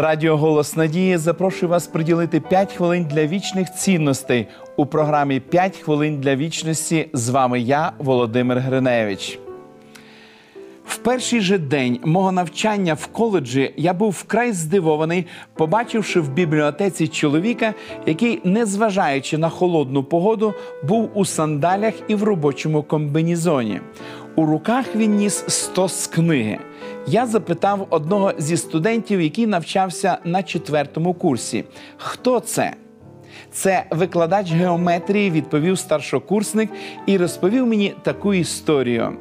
[0.00, 4.46] Радіо Голос Надії запрошує вас приділити 5 хвилин для вічних цінностей
[4.76, 7.08] у програмі «5 хвилин для вічності.
[7.12, 9.38] З вами я, Володимир Гриневич.
[10.86, 17.08] В перший же день мого навчання в коледжі я був вкрай здивований, побачивши в бібліотеці
[17.08, 17.74] чоловіка,
[18.06, 23.80] який, незважаючи на холодну погоду, був у сандалях і в робочому комбінізоні.
[24.38, 26.58] У руках він ніс стос книги.
[27.06, 31.64] Я запитав одного зі студентів, який навчався на четвертому курсі,
[31.96, 32.74] хто це?
[33.52, 36.70] Це викладач геометрії, відповів старшокурсник
[37.06, 39.16] і розповів мені таку історію.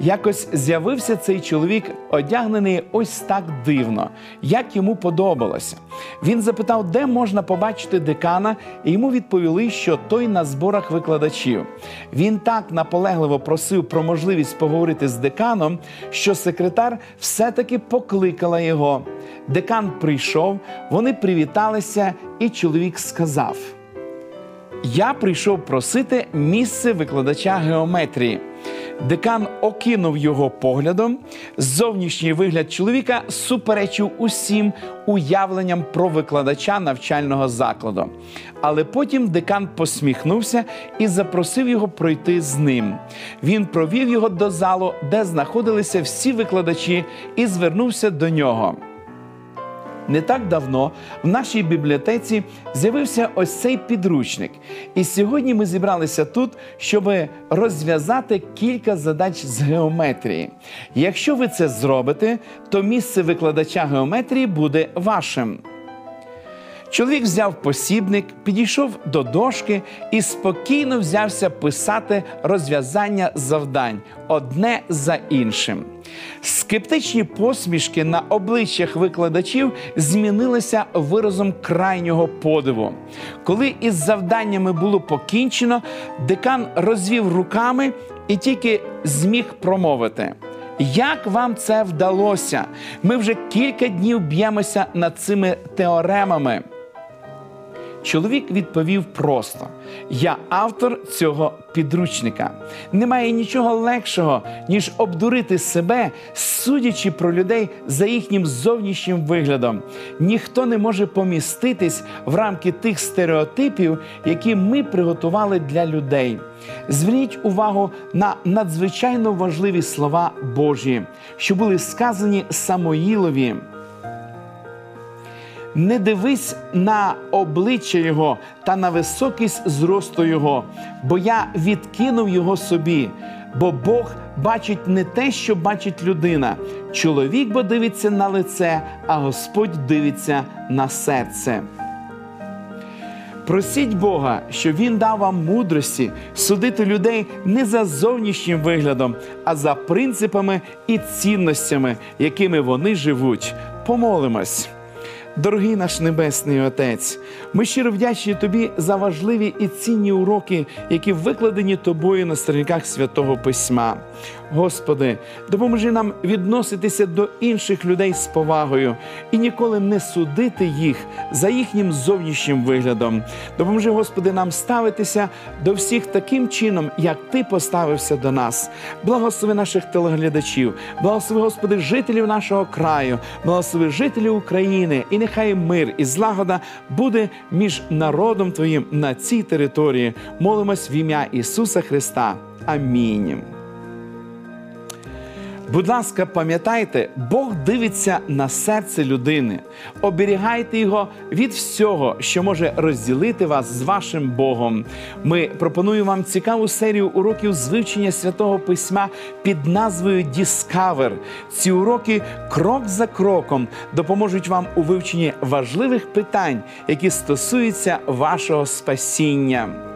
[0.00, 4.10] Якось з'явився цей чоловік, одягнений ось так дивно,
[4.42, 5.76] як йому подобалося.
[6.22, 11.66] Він запитав, де можна побачити декана, і йому відповіли, що той на зборах викладачів.
[12.12, 15.78] Він так наполегливо просив про можливість поговорити з деканом,
[16.10, 19.02] що секретар все-таки покликала його.
[19.48, 23.56] Декан прийшов, вони привіталися, і чоловік сказав:
[24.84, 28.40] Я прийшов просити місце викладача геометрії.
[29.00, 31.18] Декан окинув його поглядом.
[31.58, 34.72] Зовнішній вигляд чоловіка суперечив усім
[35.06, 38.10] уявленням про викладача навчального закладу.
[38.60, 40.64] Але потім декан посміхнувся
[40.98, 42.94] і запросив його пройти з ним.
[43.42, 47.04] Він провів його до залу, де знаходилися всі викладачі,
[47.36, 48.76] і звернувся до нього.
[50.08, 50.90] Не так давно
[51.22, 52.42] в нашій бібліотеці
[52.74, 54.50] з'явився ось цей підручник.
[54.94, 57.12] І сьогодні ми зібралися тут, щоб
[57.50, 60.50] розв'язати кілька задач з геометрії.
[60.94, 65.58] Якщо ви це зробите, то місце викладача геометрії буде вашим.
[66.96, 75.84] Чоловік взяв посібник, підійшов до дошки і спокійно взявся писати розв'язання завдань одне за іншим.
[76.40, 82.92] Скептичні посмішки на обличчях викладачів змінилися виразом крайнього подиву.
[83.44, 85.82] Коли із завданнями було покінчено,
[86.28, 87.92] декан розвів руками
[88.28, 90.34] і тільки зміг промовити.
[90.78, 92.64] Як вам це вдалося?
[93.02, 96.62] Ми вже кілька днів б'ємося над цими теоремами.
[98.06, 99.68] Чоловік відповів просто:
[100.10, 102.50] я автор цього підручника.
[102.92, 109.82] Немає нічого легшого, ніж обдурити себе, судячи про людей за їхнім зовнішнім виглядом.
[110.20, 116.38] Ніхто не може поміститись в рамки тих стереотипів, які ми приготували для людей.
[116.88, 121.02] Зверніть увагу на надзвичайно важливі слова Божі,
[121.36, 123.54] що були сказані Самоїлові.
[125.76, 130.64] Не дивись на обличчя Його та на високість зросту Його,
[131.04, 133.10] бо я відкинув його собі.
[133.60, 136.56] Бо Бог бачить не те, що бачить людина.
[136.92, 141.62] Чоловік бо дивиться на лице, а Господь дивиться на серце.
[143.46, 149.14] Просіть Бога, щоб Він дав вам мудрості судити людей не за зовнішнім виглядом,
[149.44, 153.54] а за принципами і цінностями, якими вони живуть.
[153.86, 154.68] Помолимось.
[155.36, 157.18] Дорогий наш Небесний Отець,
[157.52, 163.36] ми щиро вдячні Тобі за важливі і цінні уроки, які викладені тобою на сторінках святого
[163.36, 163.96] Письма.
[164.52, 165.18] Господи,
[165.50, 168.96] допоможи нам відноситися до інших людей з повагою
[169.30, 170.96] і ніколи не судити їх
[171.32, 173.22] за їхнім зовнішнім виглядом.
[173.58, 175.28] Допоможи, Господи, нам ставитися
[175.64, 178.70] до всіх таким чином, як Ти поставився до нас.
[179.04, 186.04] Благослови наших телеглядачів, благослови, Господи, жителів нашого краю, благослови жителів України, і нехай мир і
[186.04, 190.14] злагода буде між народом Твоїм на цій території.
[190.40, 192.34] Молимось в ім'я Ісуса Христа.
[192.66, 193.55] Амінь.
[195.72, 199.60] Будь ласка, пам'ятайте, Бог дивиться на серце людини.
[200.00, 204.84] Оберігайте його від всього, що може розділити вас з вашим Богом.
[205.24, 209.08] Ми пропонуємо вам цікаву серію уроків з вивчення святого письма
[209.42, 211.12] під назвою Discover.
[211.52, 219.95] Ці уроки крок за кроком допоможуть вам у вивченні важливих питань, які стосуються вашого спасіння.